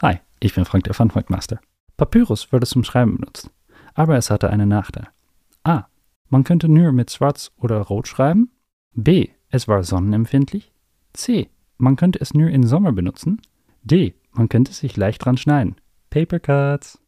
[0.00, 1.60] Hi, ich bin Frank der Funfact-Master.
[1.96, 3.50] Papyrus wurde zum Schreiben benutzt,
[3.94, 5.08] aber es hatte einen Nachteil.
[5.64, 5.86] A.
[6.28, 8.52] Man könnte nur mit Schwarz oder Rot schreiben.
[8.94, 9.30] B.
[9.48, 10.72] Es war sonnenempfindlich.
[11.14, 11.50] C.
[11.78, 13.42] Man könnte es nur im Sommer benutzen.
[13.82, 14.14] D.
[14.30, 15.74] Man könnte sich leicht dran schneiden.
[16.10, 17.00] Paper Cuts.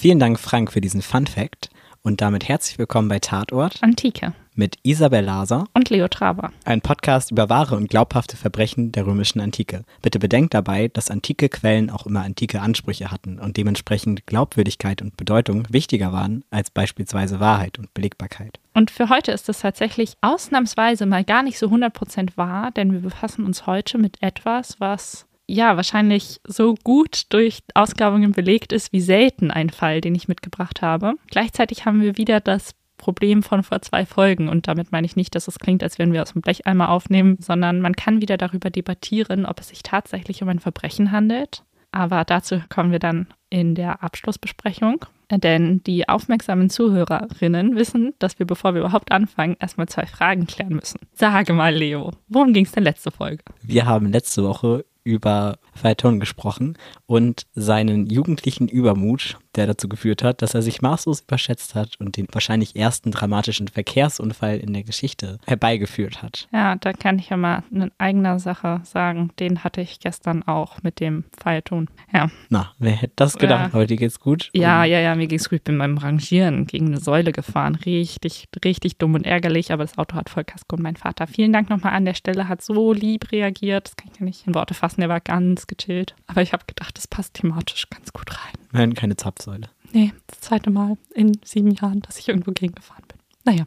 [0.00, 1.68] Vielen Dank, Frank, für diesen Fun Fact.
[2.00, 6.52] Und damit herzlich willkommen bei Tatort Antike mit Isabel Laser und Leo Traber.
[6.64, 9.84] Ein Podcast über wahre und glaubhafte Verbrechen der römischen Antike.
[10.00, 15.18] Bitte bedenkt dabei, dass antike Quellen auch immer antike Ansprüche hatten und dementsprechend Glaubwürdigkeit und
[15.18, 18.58] Bedeutung wichtiger waren als beispielsweise Wahrheit und Belegbarkeit.
[18.72, 23.00] Und für heute ist es tatsächlich ausnahmsweise mal gar nicht so 100% wahr, denn wir
[23.00, 29.00] befassen uns heute mit etwas, was ja, wahrscheinlich so gut durch Ausgrabungen belegt ist wie
[29.00, 31.14] selten ein Fall, den ich mitgebracht habe.
[31.28, 34.48] Gleichzeitig haben wir wieder das Problem von vor zwei Folgen.
[34.48, 37.38] Und damit meine ich nicht, dass es klingt, als würden wir aus dem Blecheimer aufnehmen,
[37.40, 41.64] sondern man kann wieder darüber debattieren, ob es sich tatsächlich um ein Verbrechen handelt.
[41.92, 45.04] Aber dazu kommen wir dann in der Abschlussbesprechung.
[45.32, 50.74] Denn die aufmerksamen Zuhörerinnen wissen, dass wir, bevor wir überhaupt anfangen, erstmal zwei Fragen klären
[50.74, 51.00] müssen.
[51.14, 53.42] Sage mal, Leo, worum ging es denn letzte Folge?
[53.62, 56.76] Wir haben letzte Woche über Phaeton gesprochen
[57.06, 62.16] und seinen jugendlichen Übermut, der dazu geführt hat, dass er sich maßlos überschätzt hat und
[62.16, 66.48] den wahrscheinlich ersten dramatischen Verkehrsunfall in der Geschichte herbeigeführt hat.
[66.52, 69.30] Ja, da kann ich ja mal eine eigene Sache sagen.
[69.38, 71.88] Den hatte ich gestern auch mit dem Phaeton.
[72.12, 72.30] Ja.
[72.48, 73.72] Na, wer hätte das gedacht?
[73.72, 73.74] Ja.
[73.74, 74.50] Aber dir geht's gut?
[74.52, 75.58] Ja, ja, ja, mir geht's gut.
[75.58, 77.74] Ich bin beim Rangieren gegen eine Säule gefahren.
[77.74, 81.26] Richtig, richtig dumm und ärgerlich, aber das Auto hat Vollkasko und mein Vater.
[81.26, 83.88] Vielen Dank nochmal an der Stelle, hat so lieb reagiert.
[83.88, 85.00] Das kann ich ja nicht in Worte fassen.
[85.00, 86.14] Der war ganz gechillt.
[86.26, 88.54] Aber ich habe gedacht, das passt thematisch ganz gut rein.
[88.72, 89.68] Nein, keine Zapfsäule.
[89.92, 93.18] Nee, das zweite Mal in sieben Jahren, dass ich irgendwo gegengefahren bin.
[93.42, 93.64] Naja,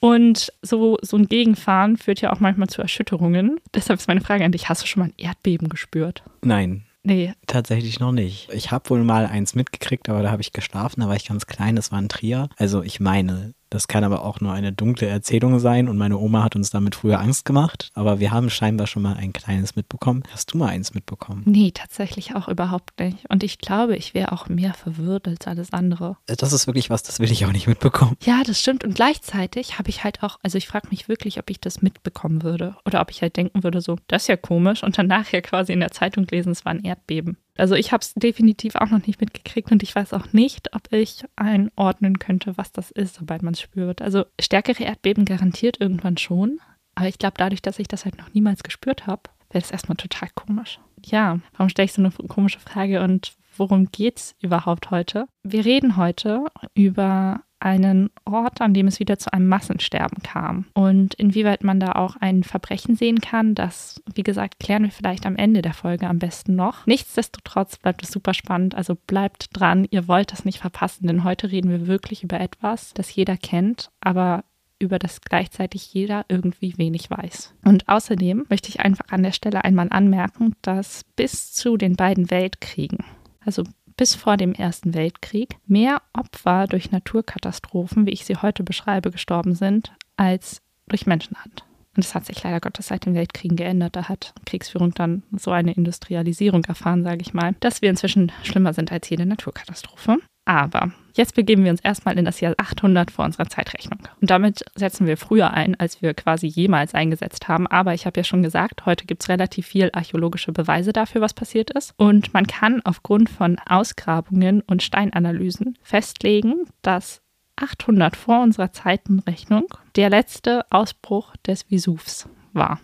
[0.00, 3.60] und so, so ein Gegenfahren führt ja auch manchmal zu Erschütterungen.
[3.72, 6.24] Deshalb ist meine Frage an dich, hast du schon mal ein Erdbeben gespürt?
[6.42, 6.84] Nein.
[7.06, 7.34] Nee.
[7.46, 8.48] Tatsächlich noch nicht.
[8.52, 11.46] Ich habe wohl mal eins mitgekriegt, aber da habe ich geschlafen, da war ich ganz
[11.46, 12.48] klein, das war ein Trier.
[12.56, 16.44] Also ich meine, das kann aber auch nur eine dunkle Erzählung sein und meine Oma
[16.44, 17.90] hat uns damit früher Angst gemacht.
[17.94, 20.22] Aber wir haben scheinbar schon mal ein kleines mitbekommen.
[20.30, 21.42] Hast du mal eins mitbekommen?
[21.44, 23.28] Nee, tatsächlich auch überhaupt nicht.
[23.28, 26.16] Und ich glaube, ich wäre auch mehr verwirrt als alles andere.
[26.26, 28.16] Das ist wirklich was, das will ich auch nicht mitbekommen.
[28.22, 28.84] Ja, das stimmt.
[28.84, 32.44] Und gleichzeitig habe ich halt auch, also ich frage mich wirklich, ob ich das mitbekommen
[32.44, 32.76] würde.
[32.86, 34.84] Oder ob ich halt denken würde, so, das ist ja komisch.
[34.84, 37.38] Und dann nachher quasi in der Zeitung lesen, es war ein Erdbeben.
[37.56, 40.92] Also ich habe es definitiv auch noch nicht mitgekriegt und ich weiß auch nicht, ob
[40.92, 44.02] ich einordnen könnte, was das ist, sobald man es spürt.
[44.02, 46.58] Also stärkere Erdbeben garantiert irgendwann schon,
[46.94, 49.96] aber ich glaube, dadurch, dass ich das halt noch niemals gespürt habe, wäre das erstmal
[49.96, 50.80] total komisch.
[51.04, 55.26] Ja, warum stelle ich so eine komische Frage und worum geht es überhaupt heute?
[55.42, 60.66] Wir reden heute über einen Ort, an dem es wieder zu einem Massensterben kam.
[60.74, 65.26] Und inwieweit man da auch ein Verbrechen sehen kann, das, wie gesagt, klären wir vielleicht
[65.26, 66.86] am Ende der Folge am besten noch.
[66.86, 71.50] Nichtsdestotrotz bleibt es super spannend, also bleibt dran, ihr wollt das nicht verpassen, denn heute
[71.50, 74.44] reden wir wirklich über etwas, das jeder kennt, aber
[74.78, 77.54] über das gleichzeitig jeder irgendwie wenig weiß.
[77.64, 82.30] Und außerdem möchte ich einfach an der Stelle einmal anmerken, dass bis zu den beiden
[82.30, 82.98] Weltkriegen,
[83.40, 83.64] also
[83.96, 89.54] bis vor dem Ersten Weltkrieg mehr Opfer durch Naturkatastrophen, wie ich sie heute beschreibe, gestorben
[89.54, 91.64] sind, als durch Menschenhand.
[91.96, 93.94] Und das hat sich leider Gottes seit den Weltkriegen geändert.
[93.94, 98.72] Da hat Kriegsführung dann so eine Industrialisierung erfahren, sage ich mal, dass wir inzwischen schlimmer
[98.72, 100.18] sind als jede Naturkatastrophe.
[100.46, 104.00] Aber jetzt begeben wir uns erstmal in das Jahr 800 vor unserer Zeitrechnung.
[104.20, 107.66] Und damit setzen wir früher ein, als wir quasi jemals eingesetzt haben.
[107.66, 111.32] Aber ich habe ja schon gesagt, heute gibt es relativ viel archäologische Beweise dafür, was
[111.32, 111.94] passiert ist.
[111.96, 117.22] Und man kann aufgrund von Ausgrabungen und Steinanalysen festlegen, dass
[117.56, 119.66] 800 vor unserer Zeitenrechnung
[119.96, 122.80] der letzte Ausbruch des Vesuvs war.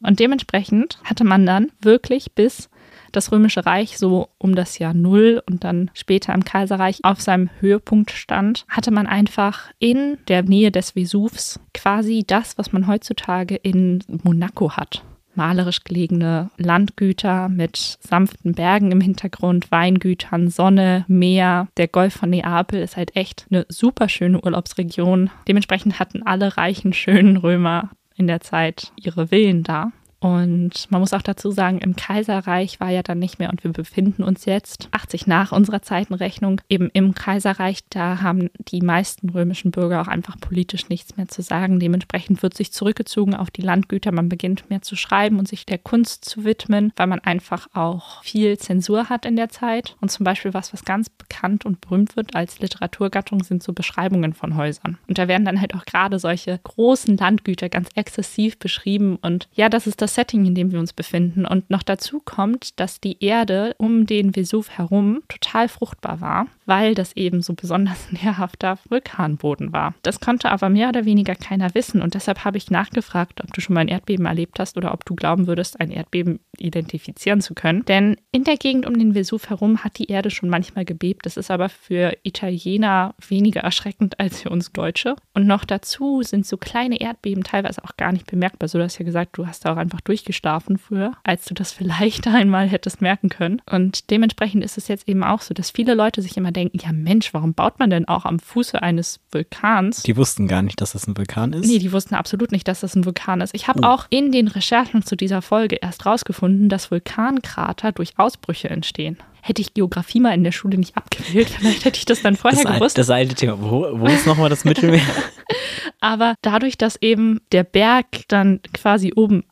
[0.00, 2.70] Und dementsprechend hatte man dann wirklich bis
[3.12, 7.50] das Römische Reich so um das Jahr Null und dann später im Kaiserreich auf seinem
[7.60, 13.56] Höhepunkt stand, hatte man einfach in der Nähe des Vesuvs quasi das, was man heutzutage
[13.56, 15.02] in Monaco hat
[15.38, 21.68] malerisch gelegene Landgüter mit sanften Bergen im Hintergrund, Weingütern, Sonne, Meer.
[21.78, 25.30] Der Golf von Neapel ist halt echt eine super schöne Urlaubsregion.
[25.46, 29.92] Dementsprechend hatten alle reichen, schönen Römer in der Zeit ihre Villen da.
[30.20, 33.72] Und man muss auch dazu sagen, im Kaiserreich war ja dann nicht mehr und wir
[33.72, 37.84] befinden uns jetzt 80 nach unserer Zeitenrechnung eben im Kaiserreich.
[37.88, 41.78] Da haben die meisten römischen Bürger auch einfach politisch nichts mehr zu sagen.
[41.78, 44.10] Dementsprechend wird sich zurückgezogen auf die Landgüter.
[44.10, 48.24] Man beginnt mehr zu schreiben und sich der Kunst zu widmen, weil man einfach auch
[48.24, 49.96] viel Zensur hat in der Zeit.
[50.00, 54.34] Und zum Beispiel was, was ganz bekannt und berühmt wird als Literaturgattung, sind so Beschreibungen
[54.34, 54.98] von Häusern.
[55.06, 59.16] Und da werden dann halt auch gerade solche großen Landgüter ganz exzessiv beschrieben.
[59.22, 61.46] Und ja, das ist das Setting, in dem wir uns befinden.
[61.46, 66.94] Und noch dazu kommt, dass die Erde um den Vesuv herum total fruchtbar war, weil
[66.94, 69.94] das eben so besonders nährhafter Vulkanboden war.
[70.02, 72.02] Das konnte aber mehr oder weniger keiner wissen.
[72.02, 75.04] Und deshalb habe ich nachgefragt, ob du schon mal ein Erdbeben erlebt hast oder ob
[75.04, 77.84] du glauben würdest, ein Erdbeben identifizieren zu können.
[77.86, 81.24] Denn in der Gegend um den Vesuv herum hat die Erde schon manchmal gebebt.
[81.24, 85.16] Das ist aber für Italiener weniger erschreckend als für uns Deutsche.
[85.32, 88.68] Und noch dazu sind so kleine Erdbeben teilweise auch gar nicht bemerkbar.
[88.68, 91.72] So, du hast ja gesagt, du hast da auch einfach durchgeschlafen früher, als du das
[91.78, 93.62] vielleicht einmal hättest merken können.
[93.70, 96.92] Und dementsprechend ist es jetzt eben auch so, dass viele Leute sich immer denken, ja
[96.92, 100.02] Mensch, warum baut man denn auch am Fuße eines Vulkans?
[100.02, 101.66] Die wussten gar nicht, dass das ein Vulkan ist.
[101.66, 103.54] Nee, die wussten absolut nicht, dass das ein Vulkan ist.
[103.54, 103.86] Ich habe oh.
[103.86, 109.62] auch in den Recherchen zu dieser Folge erst rausgefunden, dass Vulkankrater durch Ausbrüche entstehen hätte
[109.62, 112.74] ich Geografie mal in der Schule nicht abgewählt, vielleicht hätte ich das dann vorher das
[112.74, 112.98] gewusst.
[112.98, 113.58] das alte Thema.
[113.60, 115.00] Wo, wo ist nochmal das Mittelmeer?
[116.00, 119.44] Aber dadurch, dass eben der Berg dann quasi oben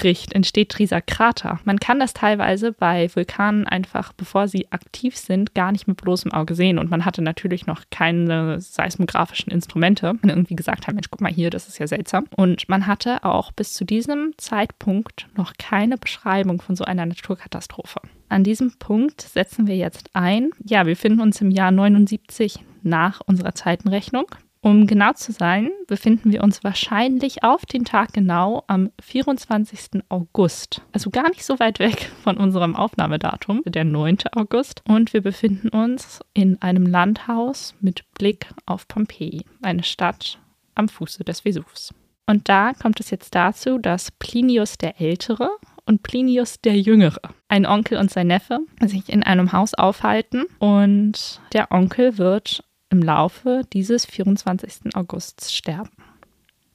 [0.00, 1.60] abbricht, entsteht dieser Krater.
[1.64, 6.32] Man kann das teilweise bei Vulkanen einfach, bevor sie aktiv sind, gar nicht mit bloßem
[6.32, 6.78] Auge sehen.
[6.78, 10.10] Und man hatte natürlich noch keine seismografischen Instrumente.
[10.10, 12.24] Und irgendwie gesagt haben, Mensch, guck mal hier, das ist ja seltsam.
[12.34, 18.00] Und man hatte auch bis zu diesem Zeitpunkt noch keine Beschreibung von so einer Naturkatastrophe.
[18.30, 20.50] An diesem Punkt setzen wir jetzt ein.
[20.64, 24.26] Ja, wir finden uns im Jahr 79 nach unserer Zeitenrechnung.
[24.62, 30.02] Um genau zu sein, befinden wir uns wahrscheinlich auf den Tag genau am 24.
[30.10, 30.82] August.
[30.92, 34.18] Also gar nicht so weit weg von unserem Aufnahmedatum, der 9.
[34.32, 34.82] August.
[34.86, 40.38] Und wir befinden uns in einem Landhaus mit Blick auf Pompeji, eine Stadt
[40.74, 41.94] am Fuße des Vesuvs.
[42.26, 45.50] Und da kommt es jetzt dazu, dass Plinius der Ältere
[45.86, 51.40] und Plinius der Jüngere, ein Onkel und sein Neffe, sich in einem Haus aufhalten und
[51.52, 54.94] der Onkel wird im Laufe dieses 24.
[54.94, 55.90] Augusts sterben.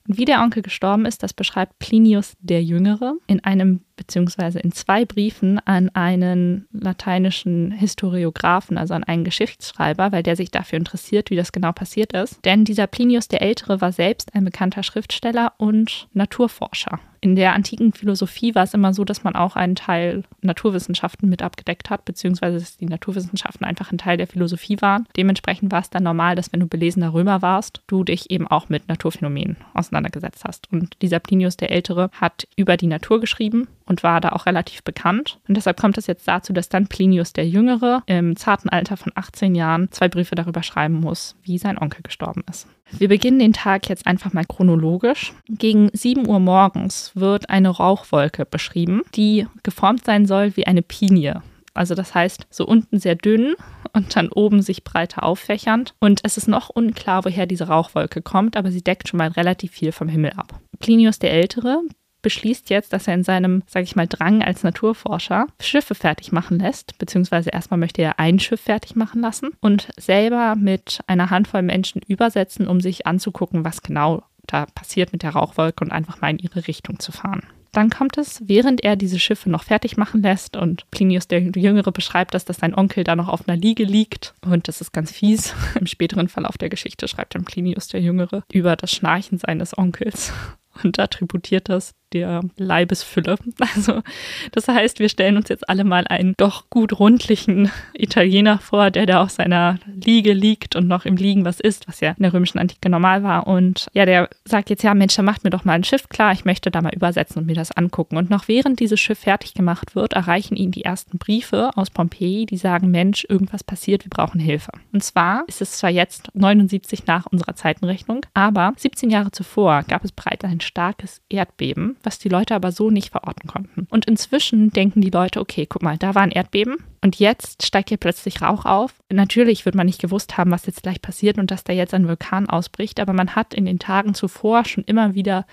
[0.07, 5.05] Wie der Onkel gestorben ist, das beschreibt Plinius der Jüngere in einem beziehungsweise in zwei
[5.05, 11.35] Briefen an einen lateinischen Historiographen, also an einen Geschichtsschreiber, weil der sich dafür interessiert, wie
[11.35, 12.43] das genau passiert ist.
[12.45, 16.99] Denn dieser Plinius der Ältere war selbst ein bekannter Schriftsteller und Naturforscher.
[17.25, 21.41] In der antiken Philosophie war es immer so, dass man auch einen Teil Naturwissenschaften mit
[21.41, 25.07] abgedeckt hat, beziehungsweise dass die Naturwissenschaften einfach ein Teil der Philosophie waren.
[25.17, 28.69] Dementsprechend war es dann normal, dass wenn du belesener Römer warst, du dich eben auch
[28.69, 30.71] mit Naturphänomenen auseinandergesetzt hast.
[30.71, 34.83] Und dieser Plinius der Ältere hat über die Natur geschrieben und war da auch relativ
[34.83, 35.39] bekannt.
[35.47, 39.11] Und deshalb kommt es jetzt dazu, dass dann Plinius der Jüngere im zarten Alter von
[39.15, 42.67] 18 Jahren zwei Briefe darüber schreiben muss, wie sein Onkel gestorben ist.
[42.91, 45.33] Wir beginnen den Tag jetzt einfach mal chronologisch.
[45.47, 51.41] Gegen 7 Uhr morgens wird eine Rauchwolke beschrieben, die geformt sein soll wie eine Pinie.
[51.73, 53.55] Also das heißt, so unten sehr dünn
[53.91, 55.93] und dann oben sich breiter auffächernd.
[55.99, 59.71] Und es ist noch unklar, woher diese Rauchwolke kommt, aber sie deckt schon mal relativ
[59.71, 60.59] viel vom Himmel ab.
[60.79, 61.81] Plinius der Ältere
[62.25, 66.57] beschließt jetzt, dass er in seinem, sage ich mal, Drang als Naturforscher Schiffe fertig machen
[66.57, 71.61] lässt, beziehungsweise erstmal möchte er ein Schiff fertig machen lassen und selber mit einer Handvoll
[71.61, 76.31] Menschen übersetzen, um sich anzugucken, was genau da passiert mit der Rauchwolke und einfach mal
[76.31, 77.43] in ihre Richtung zu fahren.
[77.71, 81.91] Dann kommt es, während er diese Schiffe noch fertig machen lässt und Plinius der Jüngere
[81.91, 85.11] beschreibt das, dass sein Onkel da noch auf einer Liege liegt und das ist ganz
[85.11, 85.53] fies.
[85.79, 90.33] Im späteren Verlauf der Geschichte schreibt dann Plinius der Jüngere über das Schnarchen seines Onkels
[90.83, 93.35] und attributiert das der Leibesfülle.
[93.75, 94.01] Also
[94.51, 99.05] das heißt, wir stellen uns jetzt alle mal einen doch gut rundlichen Italiener vor, der
[99.05, 102.31] da auf seiner Liege liegt und noch im Liegen was isst, was ja in der
[102.31, 103.47] römischen Antike normal war.
[103.47, 106.31] Und ja, der sagt jetzt, ja Mensch, dann macht mir doch mal ein Schiff klar,
[106.31, 108.17] ich möchte da mal übersetzen und mir das angucken.
[108.17, 112.45] Und noch während dieses Schiff fertig gemacht wird, erreichen ihn die ersten Briefe aus Pompeji,
[112.45, 114.71] die sagen, Mensch, irgendwas passiert, wir brauchen Hilfe.
[114.93, 120.05] Und zwar ist es zwar jetzt 79 nach unserer Zeitenrechnung, aber 17 Jahre zuvor gab
[120.05, 123.87] es bereits ein starkes Erdbeben, was die Leute aber so nicht verorten konnten.
[123.89, 127.89] Und inzwischen denken die Leute, okay, guck mal, da war ein Erdbeben und jetzt steigt
[127.89, 128.93] hier plötzlich Rauch auf.
[129.11, 132.07] Natürlich wird man nicht gewusst haben, was jetzt gleich passiert und dass da jetzt ein
[132.07, 135.45] Vulkan ausbricht, aber man hat in den Tagen zuvor schon immer wieder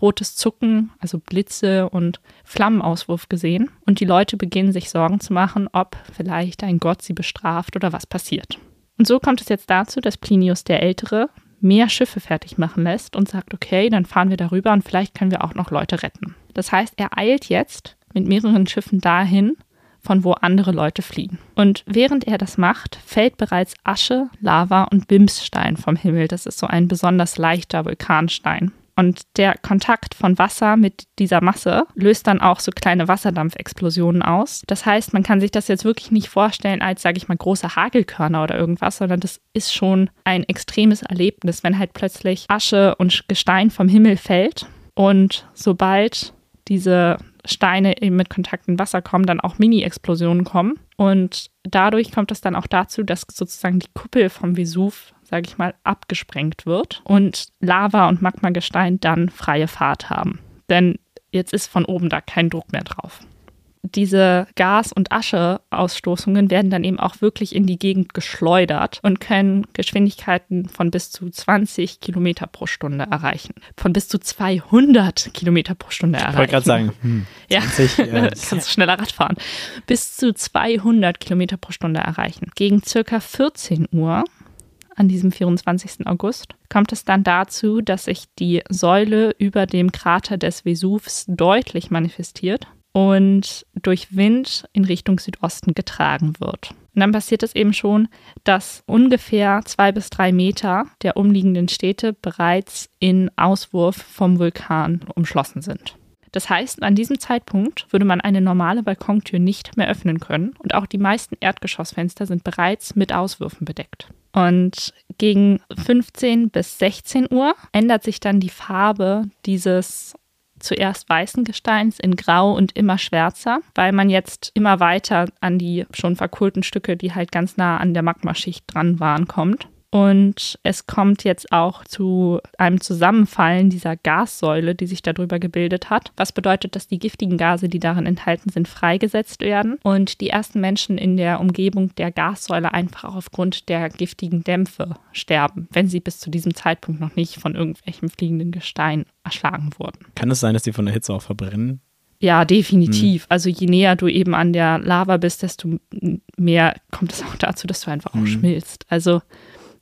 [0.00, 3.70] rotes Zucken, also Blitze und Flammenauswurf gesehen.
[3.84, 7.92] Und die Leute beginnen sich Sorgen zu machen, ob vielleicht ein Gott sie bestraft oder
[7.92, 8.58] was passiert.
[8.96, 13.16] Und so kommt es jetzt dazu, dass Plinius der Ältere mehr Schiffe fertig machen lässt
[13.16, 16.34] und sagt, okay, dann fahren wir darüber und vielleicht können wir auch noch Leute retten.
[16.54, 19.56] Das heißt, er eilt jetzt mit mehreren Schiffen dahin,
[20.00, 21.38] von wo andere Leute fliehen.
[21.54, 26.28] Und während er das macht, fällt bereits Asche, Lava und Bimsstein vom Himmel.
[26.28, 28.72] Das ist so ein besonders leichter Vulkanstein.
[28.98, 34.62] Und der Kontakt von Wasser mit dieser Masse löst dann auch so kleine Wasserdampfexplosionen aus.
[34.66, 37.76] Das heißt, man kann sich das jetzt wirklich nicht vorstellen als, sage ich mal, große
[37.76, 43.22] Hagelkörner oder irgendwas, sondern das ist schon ein extremes Erlebnis, wenn halt plötzlich Asche und
[43.28, 44.66] Gestein vom Himmel fällt.
[44.96, 46.34] Und sobald
[46.66, 50.78] diese Steine eben mit Kontakt in Wasser kommen, dann auch Mini-Explosionen kommen.
[50.96, 55.58] Und dadurch kommt es dann auch dazu, dass sozusagen die Kuppel vom Vesuv sage ich
[55.58, 60.40] mal, abgesprengt wird und Lava und Magmagestein dann freie Fahrt haben.
[60.70, 60.98] Denn
[61.30, 63.20] jetzt ist von oben da kein Druck mehr drauf.
[63.82, 69.66] Diese Gas- und Ascheausstoßungen werden dann eben auch wirklich in die Gegend geschleudert und können
[69.72, 73.54] Geschwindigkeiten von bis zu 20 Kilometer pro Stunde erreichen.
[73.76, 76.32] Von bis zu 200 Kilometer pro Stunde erreichen.
[76.32, 79.36] Ich wollte gerade sagen, hm, 20, ja, äh, kannst du schneller Rad fahren.
[79.86, 82.50] Bis zu 200 Kilometer pro Stunde erreichen.
[82.54, 84.24] Gegen circa 14 Uhr
[84.98, 86.06] an diesem 24.
[86.06, 91.90] August, kommt es dann dazu, dass sich die Säule über dem Krater des Vesuvs deutlich
[91.90, 92.66] manifestiert
[92.98, 96.70] und durch Wind in Richtung Südosten getragen wird.
[96.94, 98.08] Und dann passiert es eben schon,
[98.42, 105.62] dass ungefähr zwei bis drei Meter der umliegenden Städte bereits in Auswurf vom Vulkan umschlossen
[105.62, 105.94] sind.
[106.32, 110.74] Das heißt, an diesem Zeitpunkt würde man eine normale Balkontür nicht mehr öffnen können und
[110.74, 114.08] auch die meisten Erdgeschossfenster sind bereits mit Auswürfen bedeckt.
[114.32, 120.16] Und gegen 15 bis 16 Uhr ändert sich dann die Farbe dieses
[120.58, 125.86] zuerst weißen Gesteins in grau und immer schwärzer, weil man jetzt immer weiter an die
[125.92, 129.68] schon verkohlten Stücke, die halt ganz nah an der Magmaschicht dran waren, kommt.
[129.90, 136.12] Und es kommt jetzt auch zu einem Zusammenfallen dieser Gassäule, die sich darüber gebildet hat.
[136.16, 140.60] Was bedeutet, dass die giftigen Gase, die darin enthalten sind, freigesetzt werden und die ersten
[140.60, 146.20] Menschen in der Umgebung der Gassäule einfach aufgrund der giftigen Dämpfe sterben, wenn sie bis
[146.20, 150.00] zu diesem Zeitpunkt noch nicht von irgendwelchem fliegenden Gestein erschlagen wurden.
[150.14, 151.80] Kann es sein, dass die von der Hitze auch verbrennen?
[152.20, 153.22] Ja, definitiv.
[153.22, 153.26] Hm.
[153.30, 155.78] Also je näher du eben an der Lava bist, desto
[156.36, 158.26] mehr kommt es auch dazu, dass du einfach auch hm.
[158.26, 158.86] schmilzt.
[158.88, 159.22] Also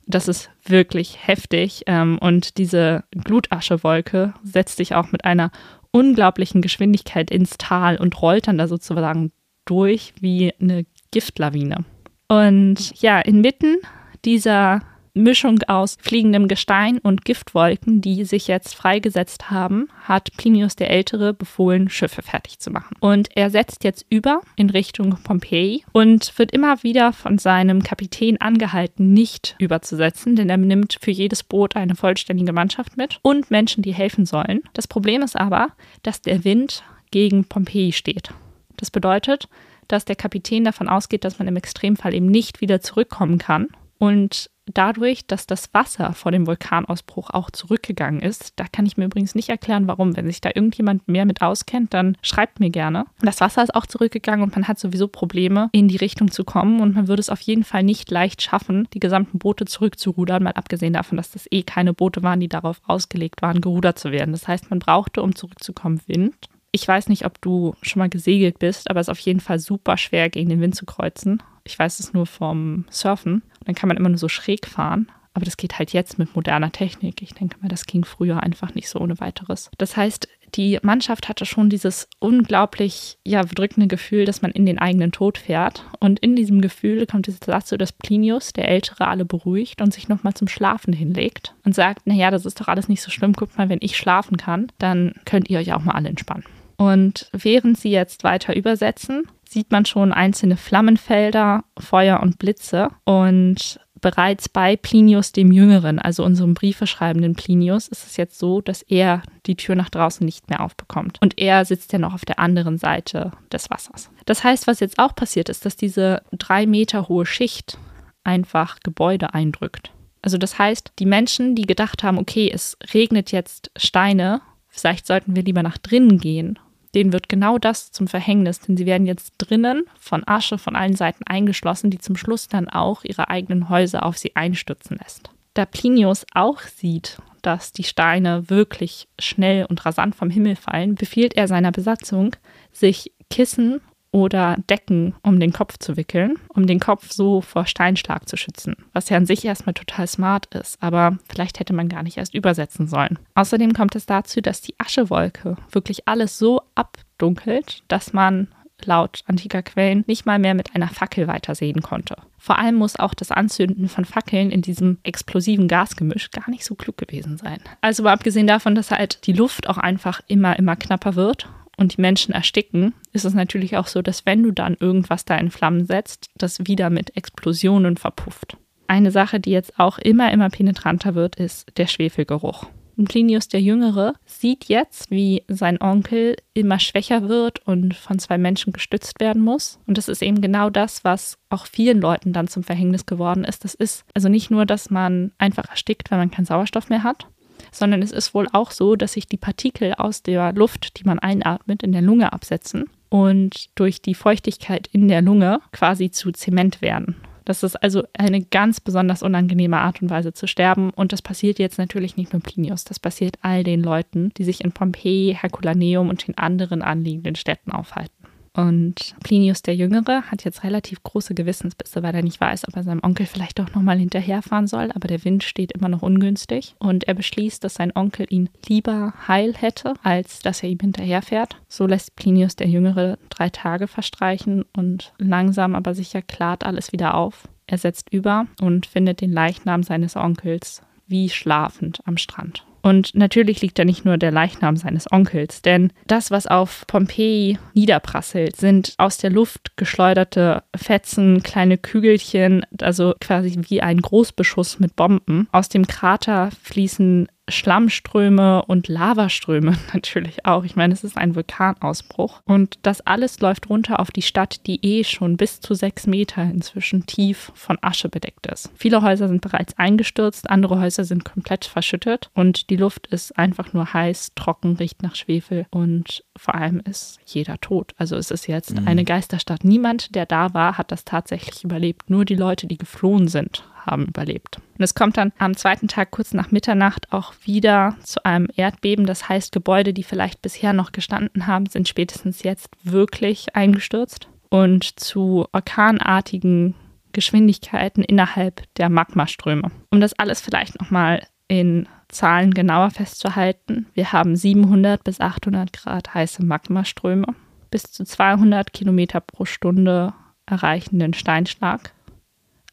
[0.07, 1.83] das ist wirklich heftig.
[1.85, 5.51] Ähm, und diese Glutaschewolke setzt sich auch mit einer
[5.91, 9.31] unglaublichen Geschwindigkeit ins Tal und rollt dann da sozusagen
[9.65, 11.85] durch wie eine Giftlawine.
[12.27, 13.77] Und ja, inmitten
[14.25, 14.81] dieser
[15.17, 21.33] Mischung aus fliegendem Gestein und Giftwolken, die sich jetzt freigesetzt haben, hat Plinius der Ältere
[21.33, 22.95] befohlen, Schiffe fertig zu machen.
[22.99, 28.39] Und er setzt jetzt über in Richtung Pompeji und wird immer wieder von seinem Kapitän
[28.39, 33.83] angehalten, nicht überzusetzen, denn er nimmt für jedes Boot eine vollständige Mannschaft mit und Menschen,
[33.83, 34.61] die helfen sollen.
[34.73, 35.69] Das Problem ist aber,
[36.03, 38.31] dass der Wind gegen Pompeji steht.
[38.77, 39.47] Das bedeutet,
[39.87, 44.49] dass der Kapitän davon ausgeht, dass man im Extremfall eben nicht wieder zurückkommen kann und
[44.73, 49.35] dadurch, dass das Wasser vor dem Vulkanausbruch auch zurückgegangen ist, da kann ich mir übrigens
[49.35, 50.15] nicht erklären, warum.
[50.15, 53.05] Wenn sich da irgendjemand mehr mit auskennt, dann schreibt mir gerne.
[53.21, 56.81] Das Wasser ist auch zurückgegangen und man hat sowieso Probleme, in die Richtung zu kommen
[56.81, 60.51] und man würde es auf jeden Fall nicht leicht schaffen, die gesamten Boote zurückzurudern, mal
[60.51, 64.31] abgesehen davon, dass das eh keine Boote waren, die darauf ausgelegt waren, gerudert zu werden.
[64.31, 66.35] Das heißt, man brauchte, um zurückzukommen, Wind.
[66.71, 69.59] Ich weiß nicht, ob du schon mal gesegelt bist, aber es ist auf jeden Fall
[69.59, 71.41] super schwer, gegen den Wind zu kreuzen.
[71.63, 73.41] Ich weiß es nur vom Surfen.
[73.67, 75.11] Dann kann man immer nur so schräg fahren.
[75.33, 77.21] Aber das geht halt jetzt mit moderner Technik.
[77.21, 79.69] Ich denke mal, das ging früher einfach nicht so ohne weiteres.
[79.77, 84.79] Das heißt, die Mannschaft hatte schon dieses unglaublich ja, bedrückende Gefühl, dass man in den
[84.79, 85.83] eigenen Tod fährt.
[85.99, 90.07] Und in diesem Gefühl kommt es dazu, dass Plinius, der Ältere, alle beruhigt und sich
[90.07, 93.33] nochmal zum Schlafen hinlegt und sagt, naja, das ist doch alles nicht so schlimm.
[93.33, 96.45] Guckt mal, wenn ich schlafen kann, dann könnt ihr euch auch mal alle entspannen.
[96.77, 99.25] Und während sie jetzt weiter übersetzen,
[99.57, 102.89] sieht man schon einzelne Flammenfelder, Feuer und Blitze.
[103.05, 108.83] Und bereits bei Plinius dem Jüngeren, also unserem briefeschreibenden Plinius, ist es jetzt so, dass
[108.83, 111.17] er die Tür nach draußen nicht mehr aufbekommt.
[111.23, 114.11] Und er sitzt ja noch auf der anderen Seite des Wassers.
[114.27, 117.79] Das heißt, was jetzt auch passiert ist, dass diese drei Meter hohe Schicht
[118.23, 119.89] einfach Gebäude eindrückt.
[120.21, 125.35] Also das heißt, die Menschen, die gedacht haben, okay, es regnet jetzt Steine, vielleicht sollten
[125.35, 126.59] wir lieber nach drinnen gehen
[126.95, 130.95] denen wird genau das zum Verhängnis, denn sie werden jetzt drinnen von Asche von allen
[130.95, 135.29] Seiten eingeschlossen, die zum Schluss dann auch ihre eigenen Häuser auf sie einstürzen lässt.
[135.53, 141.35] Da Plinius auch sieht, dass die Steine wirklich schnell und rasant vom Himmel fallen, befiehlt
[141.35, 142.35] er seiner Besatzung,
[142.71, 148.27] sich Kissen oder Decken um den Kopf zu wickeln, um den Kopf so vor Steinschlag
[148.27, 152.03] zu schützen, was ja an sich erstmal total smart ist, aber vielleicht hätte man gar
[152.03, 153.19] nicht erst übersetzen sollen.
[153.35, 158.47] Außerdem kommt es dazu, dass die Aschewolke wirklich alles so abdunkelt, dass man
[158.85, 162.15] laut antiker Quellen nicht mal mehr mit einer Fackel weitersehen konnte.
[162.37, 166.75] Vor allem muss auch das Anzünden von Fackeln in diesem explosiven Gasgemisch gar nicht so
[166.75, 167.59] klug gewesen sein.
[167.81, 171.97] Also mal abgesehen davon, dass halt die Luft auch einfach immer, immer knapper wird und
[171.97, 175.51] die Menschen ersticken, ist es natürlich auch so, dass wenn du dann irgendwas da in
[175.51, 178.57] Flammen setzt, das wieder mit Explosionen verpufft.
[178.87, 182.67] Eine Sache, die jetzt auch immer, immer penetranter wird, ist der Schwefelgeruch.
[183.05, 188.73] Plinius der Jüngere sieht jetzt, wie sein Onkel immer schwächer wird und von zwei Menschen
[188.73, 189.79] gestützt werden muss.
[189.85, 193.63] Und das ist eben genau das, was auch vielen Leuten dann zum Verhängnis geworden ist.
[193.63, 197.27] Das ist also nicht nur, dass man einfach erstickt, wenn man keinen Sauerstoff mehr hat,
[197.71, 201.19] sondern es ist wohl auch so, dass sich die Partikel aus der Luft, die man
[201.19, 206.81] einatmet, in der Lunge absetzen und durch die Feuchtigkeit in der Lunge quasi zu Zement
[206.81, 207.15] werden.
[207.47, 210.89] Das ist also eine ganz besonders unangenehme Art und Weise zu sterben.
[210.89, 214.61] Und das passiert jetzt natürlich nicht nur Plinius, das passiert all den Leuten, die sich
[214.65, 218.16] in Pompeji, Herculaneum und den anderen anliegenden Städten aufhalten.
[218.57, 222.81] Und Plinius der Jüngere hat jetzt relativ große Gewissensbisse, weil er nicht weiß, ob er
[222.81, 226.75] seinem Onkel vielleicht doch nochmal hinterherfahren soll, aber der Wind steht immer noch ungünstig.
[226.79, 231.57] Und er beschließt, dass sein Onkel ihn lieber heil hätte, als dass er ihm hinterherfährt.
[231.67, 237.13] So lässt Plinius der Jüngere drei Tage verstreichen und langsam aber sicher klart alles wieder
[237.13, 237.47] auf.
[237.67, 242.66] Er setzt über und findet den Leichnam seines Onkels wie schlafend am Strand.
[242.81, 247.57] Und natürlich liegt da nicht nur der Leichnam seines Onkels, denn das, was auf Pompeji
[247.73, 254.95] niederprasselt, sind aus der Luft geschleuderte Fetzen, kleine Kügelchen, also quasi wie ein Großbeschuss mit
[254.95, 255.47] Bomben.
[255.51, 260.63] Aus dem Krater fließen Schlammströme und Lavaströme natürlich auch.
[260.63, 262.41] Ich meine, es ist ein Vulkanausbruch.
[262.45, 266.43] Und das alles läuft runter auf die Stadt, die eh schon bis zu sechs Meter
[266.43, 268.69] inzwischen tief von Asche bedeckt ist.
[268.75, 273.73] Viele Häuser sind bereits eingestürzt, andere Häuser sind komplett verschüttet und die Luft ist einfach
[273.73, 277.93] nur heiß, trocken, riecht nach Schwefel und vor allem ist jeder tot.
[277.97, 278.87] Also es ist jetzt mhm.
[278.87, 279.63] eine Geisterstadt.
[279.63, 282.09] Niemand, der da war, hat das tatsächlich überlebt.
[282.09, 284.57] Nur die Leute, die geflohen sind, haben überlebt.
[284.77, 289.05] Und es kommt dann am zweiten Tag kurz nach Mitternacht auch wieder zu einem Erdbeben.
[289.05, 294.99] Das heißt, Gebäude, die vielleicht bisher noch gestanden haben, sind spätestens jetzt wirklich eingestürzt und
[294.99, 296.75] zu orkanartigen
[297.13, 299.71] Geschwindigkeiten innerhalb der Magmaströme.
[299.89, 306.13] Um das alles vielleicht nochmal in Zahlen genauer festzuhalten, wir haben 700 bis 800 Grad
[306.13, 307.27] heiße Magmaströme,
[307.71, 310.13] bis zu 200 Kilometer pro Stunde
[310.45, 311.93] erreichenden Steinschlag,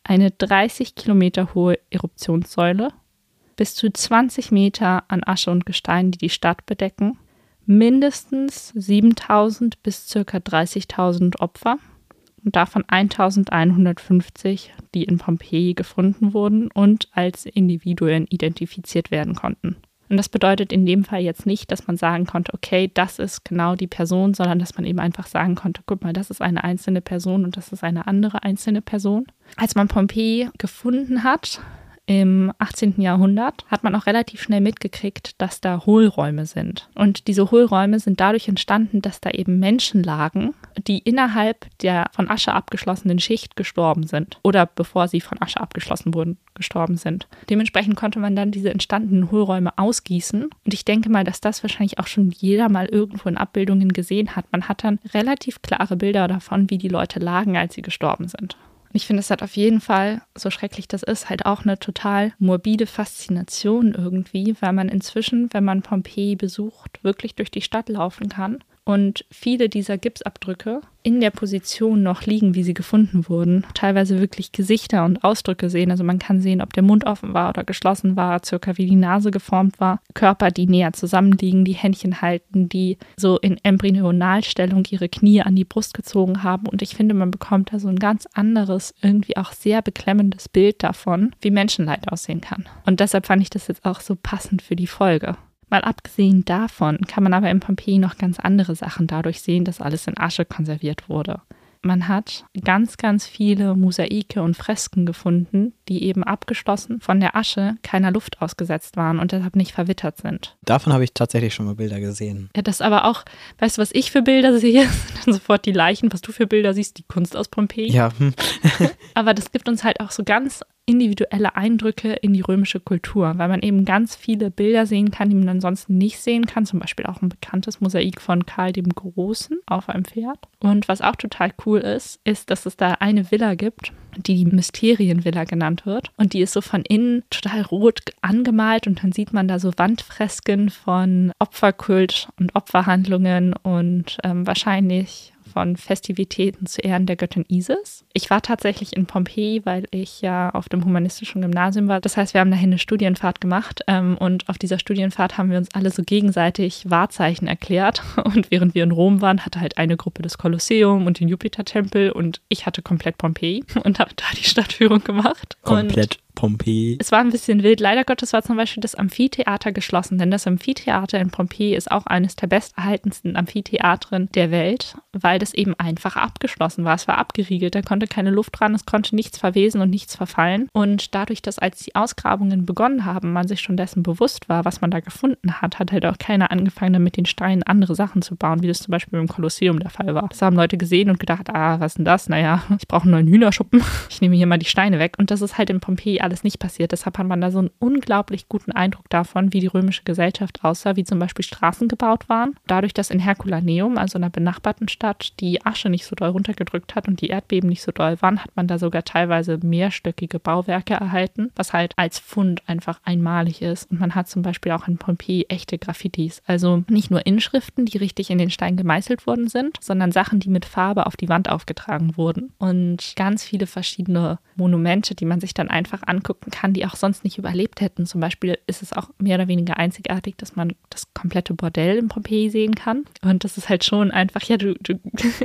[0.05, 2.93] eine 30 Kilometer hohe Eruptionssäule,
[3.57, 7.19] bis zu 20 Meter an Asche und Gestein, die die Stadt bedecken,
[7.67, 10.21] mindestens 7000 bis ca.
[10.21, 11.79] 30.000 Opfer
[12.45, 19.77] und davon 1150, die in Pompeji gefunden wurden und als Individuen identifiziert werden konnten.
[20.09, 23.45] Und das bedeutet in dem Fall jetzt nicht, dass man sagen konnte, okay, das ist
[23.45, 26.63] genau die Person, sondern dass man eben einfach sagen konnte, guck mal, das ist eine
[26.63, 29.27] einzelne Person und das ist eine andere einzelne Person.
[29.57, 31.61] Als man Pompeji gefunden hat,
[32.07, 33.01] im 18.
[33.01, 36.89] Jahrhundert hat man auch relativ schnell mitgekriegt, dass da Hohlräume sind.
[36.95, 40.55] Und diese Hohlräume sind dadurch entstanden, dass da eben Menschen lagen,
[40.87, 46.13] die innerhalb der von Asche abgeschlossenen Schicht gestorben sind oder bevor sie von Asche abgeschlossen
[46.13, 47.27] wurden, gestorben sind.
[47.49, 50.45] Dementsprechend konnte man dann diese entstandenen Hohlräume ausgießen.
[50.45, 54.37] Und ich denke mal, dass das wahrscheinlich auch schon jeder mal irgendwo in Abbildungen gesehen
[54.37, 54.45] hat.
[54.53, 58.57] Man hat dann relativ klare Bilder davon, wie die Leute lagen, als sie gestorben sind.
[58.97, 62.33] Ich finde, es hat auf jeden Fall, so schrecklich das ist, halt auch eine total
[62.39, 68.29] morbide Faszination irgendwie, weil man inzwischen, wenn man Pompeji besucht, wirklich durch die Stadt laufen
[68.29, 73.67] kann und viele dieser Gipsabdrücke in der Position noch liegen, wie sie gefunden wurden.
[73.75, 75.91] Teilweise wirklich Gesichter und Ausdrücke sehen.
[75.91, 78.97] Also man kann sehen, ob der Mund offen war oder geschlossen war, circa wie die
[78.97, 80.01] Nase geformt war.
[80.15, 85.65] Körper, die näher zusammenliegen, die Händchen halten, die so in Embryonalstellung ihre Knie an die
[85.65, 86.67] Brust gezogen haben.
[86.67, 90.83] Und ich finde, man bekommt da so ein ganz anderes, irgendwie auch sehr beklemmendes Bild
[90.83, 92.65] davon, wie Menschenleid aussehen kann.
[92.87, 95.37] Und deshalb fand ich das jetzt auch so passend für die Folge.
[95.71, 99.81] Mal abgesehen davon kann man aber in Pompeji noch ganz andere Sachen dadurch sehen, dass
[99.81, 101.41] alles in Asche konserviert wurde.
[101.85, 107.77] Man hat ganz, ganz viele Mosaike und Fresken gefunden, die eben abgeschlossen von der Asche
[107.83, 110.57] keiner Luft ausgesetzt waren und deshalb nicht verwittert sind.
[110.63, 112.49] Davon habe ich tatsächlich schon mal Bilder gesehen.
[112.57, 113.25] Ja, das aber auch,
[113.59, 114.89] weißt du, was ich für Bilder sehe?
[115.25, 117.93] Dann sofort die Leichen, was du für Bilder siehst, die Kunst aus Pompeji.
[117.93, 118.11] Ja.
[118.19, 118.33] Hm.
[119.15, 123.49] aber das gibt uns halt auch so ganz individuelle Eindrücke in die römische Kultur, weil
[123.49, 126.67] man eben ganz viele Bilder sehen kann, die man ansonsten nicht sehen kann.
[126.67, 130.39] Zum Beispiel auch ein bekanntes Mosaik von Karl dem Großen auf einem Pferd.
[130.61, 135.45] Und was auch total cool ist, ist, dass es da eine Villa gibt, die Mysterienvilla
[135.45, 136.11] genannt wird.
[136.17, 139.73] Und die ist so von innen total rot angemalt und dann sieht man da so
[139.77, 148.05] Wandfresken von Opferkult und Opferhandlungen und ähm, wahrscheinlich von Festivitäten zu Ehren der Göttin Isis.
[148.13, 152.01] Ich war tatsächlich in Pompeji, weil ich ja auf dem humanistischen Gymnasium war.
[152.01, 155.59] Das heißt, wir haben dahin eine Studienfahrt gemacht ähm, und auf dieser Studienfahrt haben wir
[155.59, 158.03] uns alle so gegenseitig Wahrzeichen erklärt.
[158.25, 162.11] Und während wir in Rom waren, hatte halt eine Gruppe das Kolosseum und den Jupitertempel
[162.11, 165.57] und ich hatte komplett Pompeji und habe da die Stadtführung gemacht.
[165.63, 166.97] Komplett Und Pompeji.
[167.01, 167.81] es war ein bisschen wild.
[167.81, 172.07] Leider Gottes war zum Beispiel das Amphitheater geschlossen, denn das Amphitheater in Pompeji ist auch
[172.07, 176.95] eines der besterhaltensten Amphitheatren der Welt, weil das eben einfach abgeschlossen war.
[176.95, 180.69] Es war abgeriegelt, da konnte keine Luft ran, es konnte nichts verwesen und nichts verfallen.
[180.73, 184.81] Und dadurch, dass als die Ausgrabungen begonnen haben, man sich schon dessen bewusst war, was
[184.81, 188.37] man da gefunden hat, hat halt auch keiner angefangen, damit den Steinen andere Sachen zu
[188.37, 190.29] bauen, wie das zum Beispiel im Kolosseum der Fall war.
[190.29, 192.29] Das haben Leute gesehen und gedacht, ah, was ist denn das?
[192.29, 193.83] Naja, ich brauche einen neuen Hühnerschuppen.
[194.11, 195.15] Ich nehme hier mal die Steine weg.
[195.19, 196.93] Und das ist halt in Pompeji alles nicht passiert.
[196.93, 200.97] Deshalb hat man da so einen unglaublich guten Eindruck davon, wie die römische Gesellschaft aussah,
[200.97, 202.57] wie zum Beispiel Straßen gebaut waren.
[202.67, 207.07] Dadurch, dass in Herculaneum, also einer benachbarten Stadt, die Asche nicht so doll runtergedrückt hat
[207.07, 211.51] und die Erdbeben nicht so doll waren, hat man da sogar teilweise mehrstöckige Bauwerke erhalten,
[211.55, 213.91] was halt als Fund einfach einmalig ist.
[213.91, 216.43] Und man hat zum Beispiel auch in Pompeji echte Graffitis.
[216.47, 220.49] Also nicht nur Inschriften, die richtig in den Stein gemeißelt worden sind, sondern Sachen, die
[220.49, 222.53] mit Farbe auf die Wand aufgetragen wurden.
[222.59, 227.25] Und ganz viele verschiedene Monumente, die man sich dann einfach angucken kann, die auch sonst
[227.25, 228.07] nicht überlebt hätten.
[228.07, 232.09] Zum Beispiel ist es auch mehr oder weniger einzigartig, dass man das komplette Bordell in
[232.09, 233.05] Pompeji sehen kann.
[233.23, 234.95] Und das ist halt schon einfach, ja, du, du,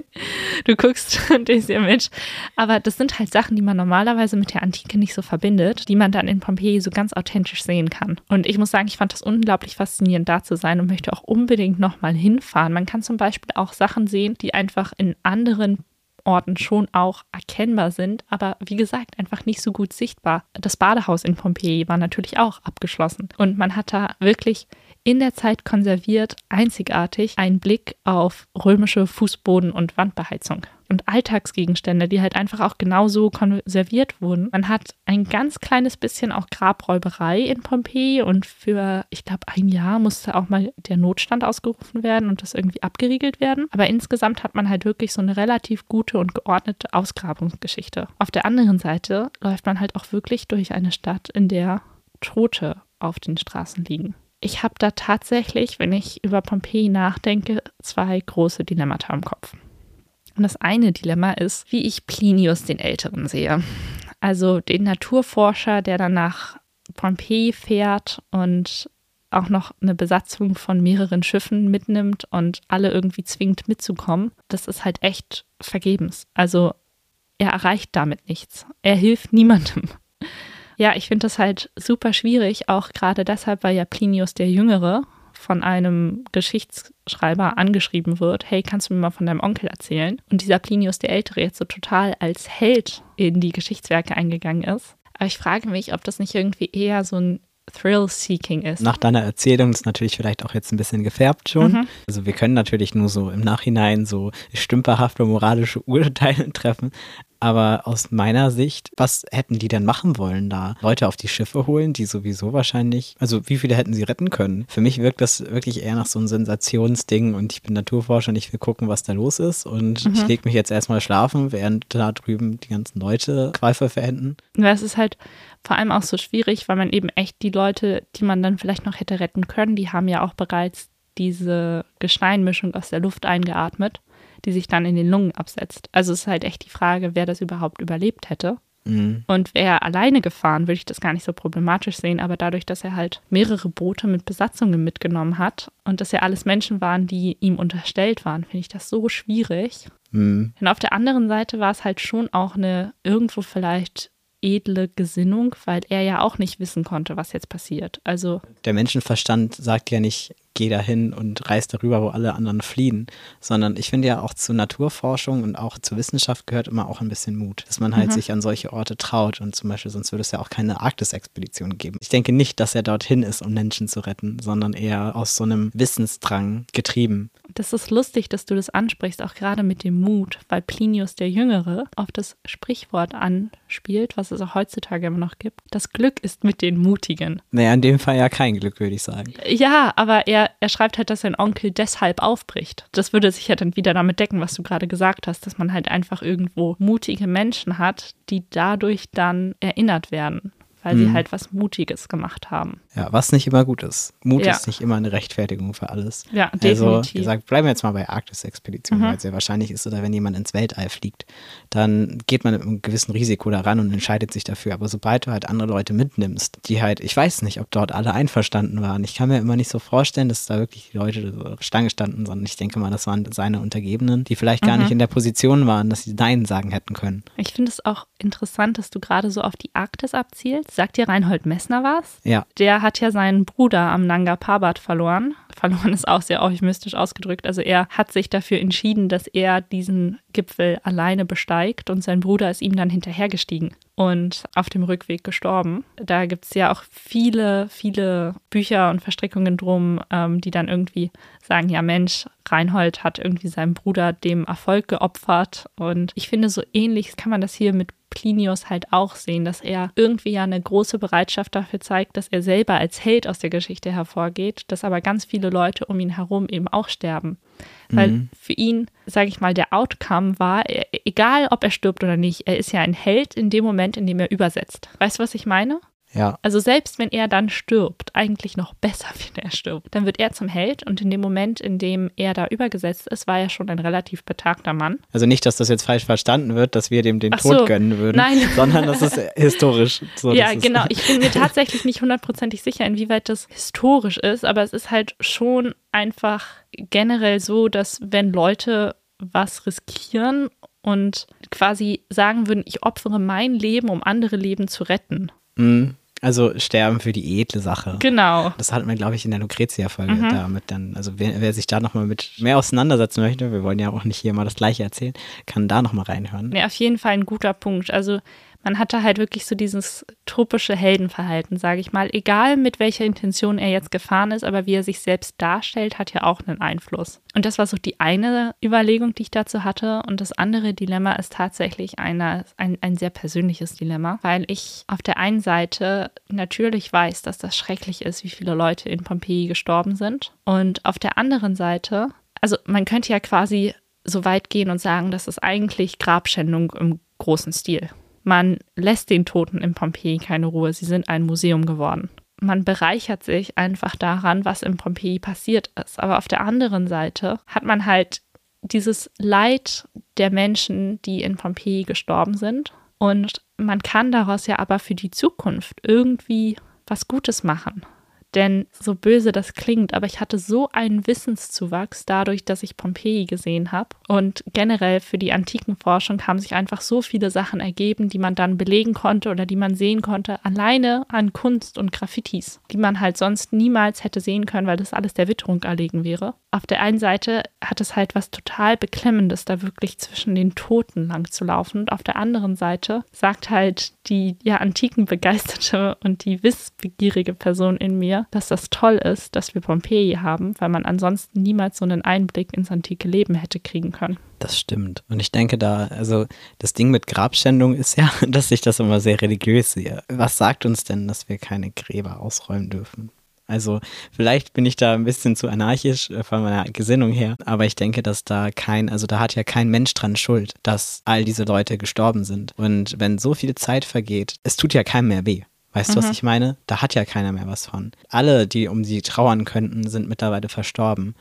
[0.65, 2.09] du guckst und denkst dir, Mensch,
[2.55, 5.95] aber das sind halt Sachen, die man normalerweise mit der Antike nicht so verbindet, die
[5.95, 8.19] man dann in Pompeji so ganz authentisch sehen kann.
[8.27, 11.23] Und ich muss sagen, ich fand das unglaublich faszinierend, da zu sein und möchte auch
[11.23, 12.73] unbedingt nochmal hinfahren.
[12.73, 15.79] Man kann zum Beispiel auch Sachen sehen, die einfach in anderen
[16.25, 20.43] Orten schon auch erkennbar sind, aber wie gesagt, einfach nicht so gut sichtbar.
[20.53, 24.67] Das Badehaus in Pompeji war natürlich auch abgeschlossen und man hat da wirklich
[25.03, 32.21] in der Zeit konserviert, einzigartig, einen Blick auf römische Fußboden- und Wandbeheizung und Alltagsgegenstände, die
[32.21, 34.49] halt einfach auch genauso konserviert wurden.
[34.51, 39.69] Man hat ein ganz kleines bisschen auch Grabräuberei in Pompeji und für, ich glaube, ein
[39.69, 43.67] Jahr musste auch mal der Notstand ausgerufen werden und das irgendwie abgeriegelt werden.
[43.71, 48.07] Aber insgesamt hat man halt wirklich so eine relativ gute und geordnete Ausgrabungsgeschichte.
[48.17, 51.81] Auf der anderen Seite läuft man halt auch wirklich durch eine Stadt, in der
[52.19, 54.15] Tote auf den Straßen liegen.
[54.41, 59.53] Ich habe da tatsächlich, wenn ich über Pompeji nachdenke, zwei große Dilemmata im Kopf.
[60.35, 63.61] Und das eine Dilemma ist, wie ich Plinius den Älteren sehe.
[64.21, 66.57] Also den Naturforscher, der dann nach
[66.95, 68.89] Pompeji fährt und
[69.31, 74.31] auch noch eine Besatzung von mehreren Schiffen mitnimmt und alle irgendwie zwingt mitzukommen.
[74.47, 76.25] Das ist halt echt vergebens.
[76.33, 76.73] Also
[77.37, 78.65] er erreicht damit nichts.
[78.81, 79.83] Er hilft niemandem.
[80.79, 85.03] Ja, ich finde das halt super schwierig, auch gerade deshalb, weil ja Plinius der Jüngere
[85.33, 90.21] von einem Geschichtsschreiber angeschrieben wird, hey, kannst du mir mal von deinem Onkel erzählen?
[90.31, 94.95] Und dieser Plinius der Ältere jetzt so total als Held in die Geschichtswerke eingegangen ist.
[95.15, 97.41] Aber ich frage mich, ob das nicht irgendwie eher so ein
[97.73, 98.81] Thrill-Seeking ist.
[98.81, 101.71] Nach deiner Erzählung ist natürlich vielleicht auch jetzt ein bisschen gefärbt schon.
[101.73, 101.87] Mhm.
[102.07, 106.91] Also wir können natürlich nur so im Nachhinein so stümperhafte moralische Urteile treffen.
[107.41, 110.75] Aber aus meiner Sicht, was hätten die denn machen wollen da?
[110.81, 114.65] Leute auf die Schiffe holen, die sowieso wahrscheinlich, also wie viele hätten sie retten können?
[114.67, 118.35] Für mich wirkt das wirklich eher nach so einem Sensationsding und ich bin Naturforscher und
[118.35, 120.13] ich will gucken, was da los ist und Mhm.
[120.13, 124.35] ich lege mich jetzt erstmal schlafen, während da drüben die ganzen Leute Qualver verenden.
[124.57, 125.17] Ja, es ist halt
[125.63, 128.85] vor allem auch so schwierig, weil man eben echt die Leute, die man dann vielleicht
[128.85, 133.99] noch hätte retten können, die haben ja auch bereits diese Gesteinmischung aus der Luft eingeatmet,
[134.45, 135.89] die sich dann in den Lungen absetzt.
[135.91, 138.57] Also es ist halt echt die Frage, wer das überhaupt überlebt hätte.
[138.85, 139.23] Mhm.
[139.27, 142.19] Und wäre er alleine gefahren, würde ich das gar nicht so problematisch sehen.
[142.19, 146.45] Aber dadurch, dass er halt mehrere Boote mit Besatzungen mitgenommen hat und dass ja alles
[146.45, 149.87] Menschen waren, die ihm unterstellt waren, finde ich das so schwierig.
[150.11, 150.53] Mhm.
[150.59, 155.55] Und auf der anderen Seite war es halt schon auch eine irgendwo vielleicht edle Gesinnung,
[155.65, 157.99] weil er ja auch nicht wissen konnte, was jetzt passiert.
[158.05, 163.07] Also Der Menschenverstand sagt ja nicht, gehe dahin und reise darüber, wo alle anderen fliehen,
[163.39, 167.09] sondern ich finde ja auch zu Naturforschung und auch zur Wissenschaft gehört immer auch ein
[167.09, 168.13] bisschen Mut, dass man halt mhm.
[168.13, 171.77] sich an solche Orte traut und zum Beispiel sonst würde es ja auch keine Arktis-Expedition
[171.77, 171.97] geben.
[172.01, 175.43] Ich denke nicht, dass er dorthin ist, um Menschen zu retten, sondern eher aus so
[175.43, 177.29] einem Wissensdrang getrieben.
[177.55, 181.29] Das ist lustig, dass du das ansprichst, auch gerade mit dem Mut, weil Plinius der
[181.29, 185.61] Jüngere auf das Sprichwort anspielt, was es auch heutzutage immer noch gibt.
[185.71, 187.41] Das Glück ist mit den Mutigen.
[187.51, 189.33] Naja, in dem Fall ja kein Glück, würde ich sagen.
[189.47, 192.85] Ja, aber er, er schreibt halt, dass sein Onkel deshalb aufbricht.
[192.91, 195.73] Das würde sich ja dann wieder damit decken, was du gerade gesagt hast, dass man
[195.73, 201.07] halt einfach irgendwo mutige Menschen hat, die dadurch dann erinnert werden weil mhm.
[201.07, 202.79] sie halt was Mutiges gemacht haben.
[202.95, 204.13] Ja, was nicht immer gut ist.
[204.23, 204.53] Mut ja.
[204.53, 206.23] ist nicht immer eine Rechtfertigung für alles.
[206.31, 206.91] Ja, also, definitiv.
[206.91, 209.09] Also gesagt, bleiben wir jetzt mal bei Arktis-Expeditionen, mhm.
[209.09, 211.25] weil es sehr wahrscheinlich ist, oder wenn jemand ins Weltall fliegt,
[211.69, 214.73] dann geht man mit einem gewissen Risiko daran und entscheidet sich dafür.
[214.73, 218.13] Aber sobald du halt andere Leute mitnimmst, die halt, ich weiß nicht, ob dort alle
[218.13, 219.03] einverstanden waren.
[219.03, 222.25] Ich kann mir immer nicht so vorstellen, dass da wirklich die Leute so Stange standen,
[222.25, 224.83] sondern ich denke mal, das waren seine Untergebenen, die vielleicht gar mhm.
[224.83, 227.23] nicht in der Position waren, dass sie Nein sagen hätten können.
[227.37, 231.07] Ich finde es auch interessant, dass du gerade so auf die Arktis abzielst Sagt dir
[231.07, 232.19] Reinhold Messner was?
[232.23, 232.45] Ja.
[232.57, 235.35] Der hat ja seinen Bruder am Nanga Parbat verloren.
[235.59, 237.45] Verloren ist auch sehr euphemistisch ausgedrückt.
[237.45, 242.49] Also er hat sich dafür entschieden, dass er diesen Gipfel alleine besteigt und sein Bruder
[242.49, 245.83] ist ihm dann hinterhergestiegen und auf dem Rückweg gestorben.
[245.97, 251.11] Da gibt es ja auch viele, viele Bücher und Verstrickungen drum, ähm, die dann irgendwie
[251.41, 255.65] sagen, ja Mensch, Reinhold hat irgendwie seinem Bruder dem Erfolg geopfert.
[255.75, 259.61] Und ich finde, so ähnlich kann man das hier mit Plinius halt auch sehen, dass
[259.61, 263.49] er irgendwie ja eine große Bereitschaft dafür zeigt, dass er selber als Held aus der
[263.49, 267.37] Geschichte hervorgeht, dass aber ganz viele Leute um ihn herum eben auch sterben.
[267.89, 268.29] Weil mhm.
[268.39, 270.63] für ihn, sage ich mal, der Outcome war,
[271.05, 274.07] egal ob er stirbt oder nicht, er ist ja ein Held in dem Moment, in
[274.07, 274.89] dem er übersetzt.
[274.99, 275.81] Weißt du, was ich meine?
[276.13, 276.39] Ja.
[276.41, 280.31] Also selbst wenn er dann stirbt, eigentlich noch besser, wenn er stirbt, dann wird er
[280.31, 283.69] zum Held und in dem Moment, in dem er da übergesetzt ist, war er schon
[283.69, 284.99] ein relativ betagter Mann.
[285.11, 287.65] Also nicht, dass das jetzt falsch verstanden wird, dass wir dem den Ach Tod so.
[287.65, 288.37] gönnen würden, Nein.
[288.55, 290.33] sondern das ist historisch so.
[290.33, 290.85] Ja, genau.
[290.89, 295.15] Ich bin mir tatsächlich nicht hundertprozentig sicher, inwieweit das historisch ist, aber es ist halt
[295.19, 300.49] schon einfach generell so, dass wenn Leute was riskieren
[300.81, 305.31] und quasi sagen würden, ich opfere mein Leben, um andere Leben zu retten.
[305.55, 305.95] Mhm.
[306.21, 307.95] Also sterben für die edle Sache.
[307.99, 308.53] Genau.
[308.57, 310.29] Das hatten wir, glaube ich, in der Lucretia-Folge mhm.
[310.29, 310.93] damit dann.
[310.95, 314.17] Also wer, wer sich da nochmal mit mehr auseinandersetzen möchte, wir wollen ja auch nicht
[314.17, 315.13] hier mal das Gleiche erzählen,
[315.45, 316.51] kann da nochmal reinhören.
[316.53, 317.91] Ja, auf jeden Fall ein guter Punkt.
[317.91, 318.19] Also
[318.69, 322.07] man hatte halt wirklich so dieses tropische Heldenverhalten, sage ich mal.
[322.13, 326.13] Egal mit welcher Intention er jetzt gefahren ist, aber wie er sich selbst darstellt, hat
[326.13, 327.19] ja auch einen Einfluss.
[327.33, 330.03] Und das war so die eine Überlegung, die ich dazu hatte.
[330.07, 335.01] Und das andere Dilemma ist tatsächlich eine, ein, ein sehr persönliches Dilemma, weil ich auf
[335.01, 339.95] der einen Seite natürlich weiß, dass das schrecklich ist, wie viele Leute in Pompeji gestorben
[339.95, 340.31] sind.
[340.45, 345.09] Und auf der anderen Seite, also man könnte ja quasi so weit gehen und sagen,
[345.09, 347.89] das ist eigentlich Grabschändung im großen Stil.
[348.23, 350.73] Man lässt den Toten in Pompeji keine Ruhe.
[350.73, 352.09] Sie sind ein Museum geworden.
[352.41, 355.99] Man bereichert sich einfach daran, was in Pompeji passiert ist.
[355.99, 358.21] Aber auf der anderen Seite hat man halt
[358.61, 362.73] dieses Leid der Menschen, die in Pompeji gestorben sind.
[362.97, 367.83] Und man kann daraus ja aber für die Zukunft irgendwie was Gutes machen.
[368.35, 373.25] Denn so böse das klingt, aber ich hatte so einen Wissenszuwachs dadurch, dass ich Pompeji
[373.25, 373.89] gesehen habe.
[374.07, 378.35] Und generell für die antiken Forschung haben sich einfach so viele Sachen ergeben, die man
[378.35, 382.99] dann belegen konnte oder die man sehen konnte, alleine an Kunst und Graffitis, die man
[382.99, 386.35] halt sonst niemals hätte sehen können, weil das alles der Witterung erlegen wäre.
[386.51, 391.07] Auf der einen Seite hat es halt was total Beklemmendes, da wirklich zwischen den Toten
[391.07, 391.81] lang zu laufen.
[391.81, 397.77] Und auf der anderen Seite sagt halt die ja antiken begeisterte und die wissbegierige Person
[397.77, 401.85] in mir, dass das toll ist, dass wir Pompeji haben, weil man ansonsten niemals so
[401.85, 404.17] einen Einblick ins antike Leben hätte kriegen können.
[404.39, 405.03] Das stimmt.
[405.09, 406.25] Und ich denke da, also
[406.59, 410.03] das Ding mit Grabschändung ist ja, dass ich das immer sehr religiös sehe.
[410.07, 413.11] Was sagt uns denn, dass wir keine Gräber ausräumen dürfen?
[413.49, 413.79] Also
[414.11, 417.75] vielleicht bin ich da ein bisschen zu anarchisch äh, von meiner Gesinnung her, aber ich
[417.75, 421.45] denke, dass da kein, also da hat ja kein Mensch dran Schuld, dass all diese
[421.45, 422.53] Leute gestorben sind.
[422.57, 425.41] Und wenn so viel Zeit vergeht, es tut ja keinem mehr weh.
[425.73, 425.93] Weißt mhm.
[425.93, 426.11] du, was mhm.
[426.11, 426.57] ich meine?
[426.67, 427.91] Da hat ja keiner mehr was von.
[428.09, 431.15] Alle, die um sie trauern könnten, sind mittlerweile verstorben.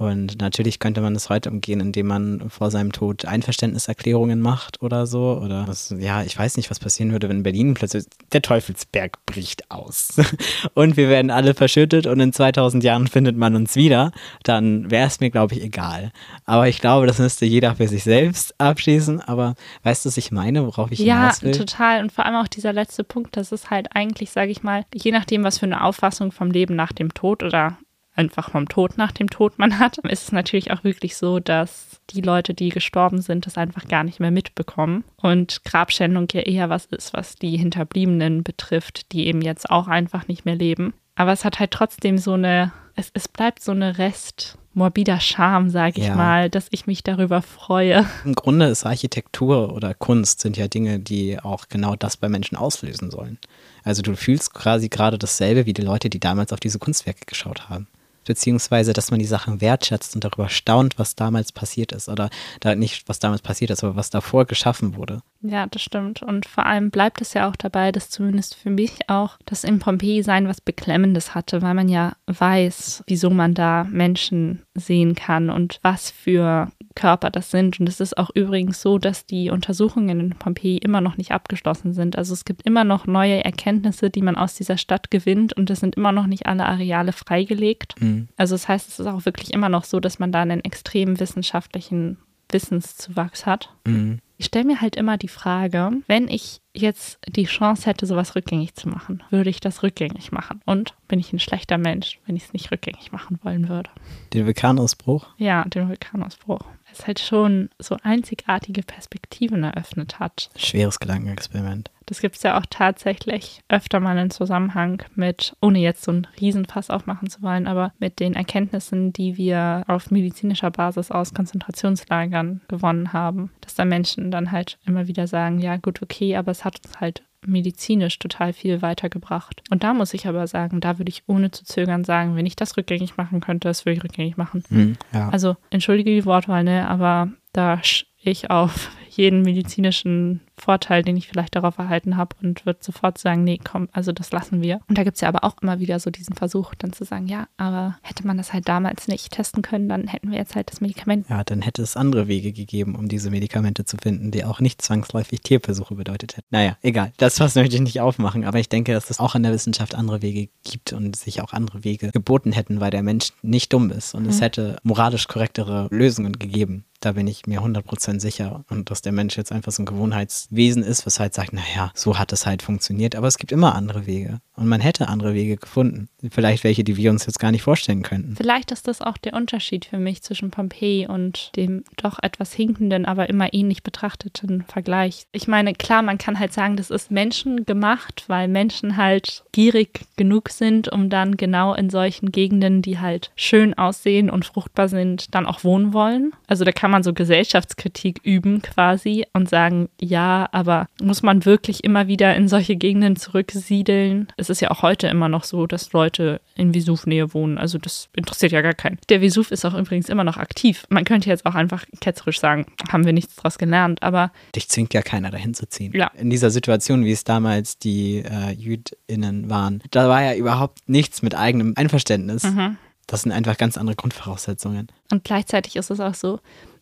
[0.00, 5.06] Und natürlich könnte man es heute umgehen, indem man vor seinem Tod Einverständniserklärungen macht oder
[5.06, 5.38] so.
[5.44, 9.18] Oder was, ja, ich weiß nicht, was passieren würde, wenn in Berlin plötzlich der Teufelsberg
[9.26, 10.18] bricht aus.
[10.72, 14.12] und wir werden alle verschüttet und in 2000 Jahren findet man uns wieder.
[14.42, 16.12] Dann wäre es mir, glaube ich, egal.
[16.46, 19.20] Aber ich glaube, das müsste jeder für sich selbst abschließen.
[19.20, 21.52] Aber weißt du, was ich meine, worauf ich ja, hinaus will?
[21.52, 22.00] Ja, total.
[22.00, 25.12] Und vor allem auch dieser letzte Punkt, das ist halt eigentlich, sage ich mal, je
[25.12, 27.76] nachdem, was für eine Auffassung vom Leben nach dem Tod oder
[28.20, 32.00] einfach vom Tod nach dem Tod man hat, ist es natürlich auch wirklich so, dass
[32.10, 35.04] die Leute, die gestorben sind, das einfach gar nicht mehr mitbekommen.
[35.16, 40.28] Und Grabschändung ja eher was ist, was die Hinterbliebenen betrifft, die eben jetzt auch einfach
[40.28, 40.92] nicht mehr leben.
[41.16, 45.68] Aber es hat halt trotzdem so eine, es, es bleibt so eine Rest morbider Charme,
[45.70, 46.14] sage ich Ja.
[46.14, 48.06] mal, dass ich mich darüber freue.
[48.24, 52.56] Im Grunde ist Architektur oder Kunst sind ja Dinge, die auch genau das bei Menschen
[52.56, 53.38] auslösen sollen.
[53.82, 57.68] Also du fühlst quasi gerade dasselbe wie die Leute, die damals auf diese Kunstwerke geschaut
[57.68, 57.88] haben.
[58.24, 62.08] Beziehungsweise, dass man die Sachen wertschätzt und darüber staunt, was damals passiert ist.
[62.08, 62.30] Oder
[62.60, 65.22] da nicht, was damals passiert ist, aber was davor geschaffen wurde.
[65.42, 66.22] Ja, das stimmt.
[66.22, 69.78] Und vor allem bleibt es ja auch dabei, dass zumindest für mich auch das in
[69.78, 75.48] Pompeji sein was Beklemmendes hatte, weil man ja weiß, wieso man da Menschen sehen kann
[75.48, 77.80] und was für Körper das sind.
[77.80, 81.94] Und es ist auch übrigens so, dass die Untersuchungen in Pompeji immer noch nicht abgeschlossen
[81.94, 82.18] sind.
[82.18, 85.80] Also es gibt immer noch neue Erkenntnisse, die man aus dieser Stadt gewinnt und es
[85.80, 87.94] sind immer noch nicht alle Areale freigelegt.
[88.00, 88.28] Mhm.
[88.36, 91.18] Also das heißt, es ist auch wirklich immer noch so, dass man da einen extrem
[91.18, 92.18] wissenschaftlichen
[92.50, 93.70] Wissenszuwachs hat.
[93.86, 94.18] Mhm.
[94.40, 98.74] Ich stelle mir halt immer die Frage, wenn ich jetzt die Chance hätte, sowas rückgängig
[98.74, 100.60] zu machen, würde ich das rückgängig machen?
[100.64, 103.90] Und bin ich ein schlechter Mensch, wenn ich es nicht rückgängig machen wollen würde?
[104.32, 105.26] Den Vulkanausbruch.
[105.38, 106.60] Ja, den Vulkanausbruch.
[106.92, 110.50] Es halt schon so einzigartige Perspektiven eröffnet hat.
[110.56, 111.90] Schweres Gedankenexperiment.
[112.10, 116.26] Das gibt es ja auch tatsächlich öfter mal in Zusammenhang mit, ohne jetzt so einen
[116.40, 122.62] Riesenfass aufmachen zu wollen, aber mit den Erkenntnissen, die wir auf medizinischer Basis aus Konzentrationslagern
[122.66, 123.52] gewonnen haben.
[123.60, 127.00] Dass da Menschen dann halt immer wieder sagen, ja gut, okay, aber es hat uns
[127.00, 129.62] halt medizinisch total viel weitergebracht.
[129.70, 132.56] Und da muss ich aber sagen, da würde ich ohne zu zögern sagen, wenn ich
[132.56, 134.62] das rückgängig machen könnte, das würde ich rückgängig machen.
[134.68, 134.96] Mhm.
[135.12, 135.30] Ja.
[135.30, 137.80] Also entschuldige die Wortwahl, ne, aber da
[138.22, 143.44] ich auf jeden medizinischen Vorteil, den ich vielleicht darauf erhalten habe und würde sofort sagen,
[143.44, 144.80] nee, komm, also das lassen wir.
[144.88, 147.26] Und da gibt es ja aber auch immer wieder so diesen Versuch, dann zu sagen,
[147.26, 150.70] ja, aber hätte man das halt damals nicht testen können, dann hätten wir jetzt halt
[150.70, 151.26] das Medikament.
[151.28, 154.82] Ja, dann hätte es andere Wege gegeben, um diese Medikamente zu finden, die auch nicht
[154.82, 156.46] zwangsläufig Tierversuche bedeutet hätten.
[156.50, 157.12] Naja, egal.
[157.16, 159.94] Das Fass möchte ich nicht aufmachen, aber ich denke, dass es auch in der Wissenschaft
[159.94, 163.90] andere Wege gibt und sich auch andere Wege geboten hätten, weil der Mensch nicht dumm
[163.90, 164.42] ist und es Mhm.
[164.42, 166.84] hätte moralisch korrektere Lösungen gegeben.
[167.00, 168.64] Da bin ich mir 100% sicher.
[168.68, 172.18] Und dass der Mensch jetzt einfach so ein Gewohnheitswesen ist, was halt sagt, naja, so
[172.18, 173.16] hat es halt funktioniert.
[173.16, 174.40] Aber es gibt immer andere Wege.
[174.54, 176.08] Und man hätte andere Wege gefunden.
[176.30, 178.36] Vielleicht welche, die wir uns jetzt gar nicht vorstellen könnten.
[178.36, 183.06] Vielleicht ist das auch der Unterschied für mich zwischen Pompeji und dem doch etwas hinkenden,
[183.06, 185.26] aber immer ähnlich betrachteten Vergleich.
[185.32, 190.50] Ich meine, klar, man kann halt sagen, das ist menschengemacht, weil Menschen halt gierig genug
[190.50, 195.46] sind, um dann genau in solchen Gegenden, die halt schön aussehen und fruchtbar sind, dann
[195.46, 196.32] auch wohnen wollen.
[196.46, 201.84] Also da kann man so Gesellschaftskritik üben quasi und sagen, ja, aber muss man wirklich
[201.84, 204.28] immer wieder in solche Gegenden zurücksiedeln?
[204.36, 207.58] Es ist ja auch heute immer noch so, dass Leute in Vesuv-Nähe wohnen.
[207.58, 208.98] Also das interessiert ja gar keinen.
[209.08, 210.84] Der Vesuv ist auch übrigens immer noch aktiv.
[210.88, 214.94] Man könnte jetzt auch einfach ketzerisch sagen, haben wir nichts draus gelernt, aber Dich zwingt
[214.94, 215.92] ja keiner dahin zu ziehen.
[215.94, 216.10] Ja.
[216.16, 221.22] In dieser Situation, wie es damals die äh, JüdInnen waren, da war ja überhaupt nichts
[221.22, 222.44] mit eigenem Einverständnis.
[222.44, 222.76] Mhm.
[223.10, 224.86] Das sind einfach ganz andere Grundvoraussetzungen.
[225.10, 226.38] Und gleichzeitig ist es auch so,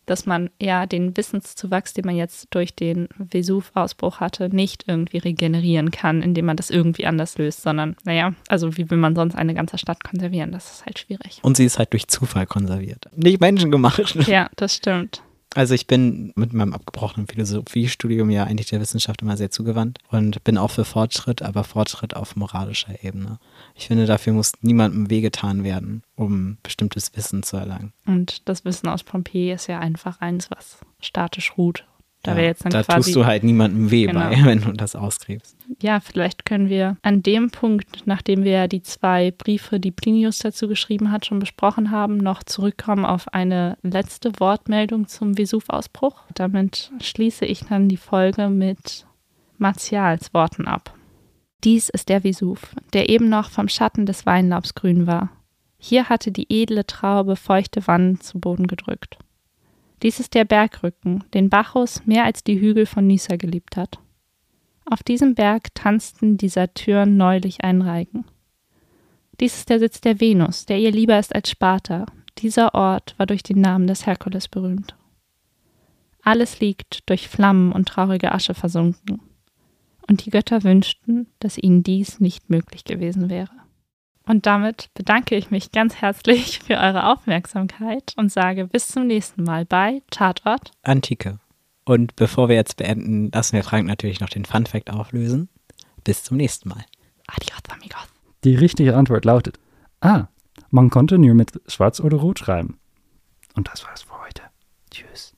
[0.09, 5.91] dass man ja den Wissenszuwachs, den man jetzt durch den Vesuv-Ausbruch hatte, nicht irgendwie regenerieren
[5.91, 9.53] kann, indem man das irgendwie anders löst, sondern, naja, also wie will man sonst eine
[9.53, 10.51] ganze Stadt konservieren?
[10.51, 11.39] Das ist halt schwierig.
[11.43, 13.05] Und sie ist halt durch Zufall konserviert.
[13.15, 14.15] Nicht menschengemacht.
[14.27, 15.21] Ja, das stimmt.
[15.55, 20.43] Also ich bin mit meinem abgebrochenen Philosophiestudium ja eigentlich der Wissenschaft immer sehr zugewandt und
[20.43, 23.39] bin auch für Fortschritt, aber Fortschritt auf moralischer Ebene.
[23.73, 27.93] Ich finde, dafür muss niemandem wehgetan werden, um bestimmtes Wissen zu erlangen.
[28.05, 31.85] Und das Wissen aus Pompeji ist ja einfach eins, was statisch ruht.
[32.23, 32.97] Da Ja, jetzt dann da quasi.
[32.97, 34.19] tust du halt niemandem weh Genau.
[34.19, 35.55] bei, wenn du das ausgräbst.
[35.81, 40.67] Ja, vielleicht können wir an dem Punkt, nachdem wir die zwei Briefe, die Plinius dazu
[40.67, 46.23] geschrieben hat, schon besprochen haben, noch zurückkommen auf eine letzte Wortmeldung zum Vesuv-Ausbruch.
[46.35, 49.05] Damit schließe ich dann die Folge mit
[49.57, 50.93] Martials Worten ab.
[51.63, 55.29] Dies ist der Vesuv, der eben noch vom Schatten des Weinlaubs grün war.
[55.77, 59.17] Hier hatte die edle Traube feuchte Wangen zu Boden gedrückt.
[60.01, 63.99] Dies ist der Bergrücken, den Bacchus mehr als die Hügel von Nyssa geliebt hat.
[64.85, 68.25] Auf diesem Berg tanzten die Satyren neulich einen Reigen.
[69.39, 72.05] Dies ist der Sitz der Venus, der ihr lieber ist als Sparta.
[72.39, 74.95] Dieser Ort war durch den Namen des Herkules berühmt.
[76.21, 79.21] Alles liegt durch Flammen und traurige Asche versunken.
[80.07, 83.51] Und die Götter wünschten, dass ihnen dies nicht möglich gewesen wäre.
[84.29, 89.41] Und damit bedanke ich mich ganz herzlich für eure Aufmerksamkeit und sage bis zum nächsten
[89.41, 90.69] Mal bei Tatort.
[90.83, 91.39] Antike.
[91.83, 95.49] Und bevor wir jetzt beenden, lassen wir Frank natürlich noch den Fun Fact auflösen.
[96.03, 96.85] Bis zum nächsten Mal.
[97.25, 98.07] Adios, amigos.
[98.43, 99.57] Die richtige Antwort lautet
[99.99, 100.27] A.
[100.69, 102.77] Man konnte nur mit Schwarz oder Rot schreiben.
[103.55, 104.43] Und das war's für heute.
[104.91, 105.28] Tschüss.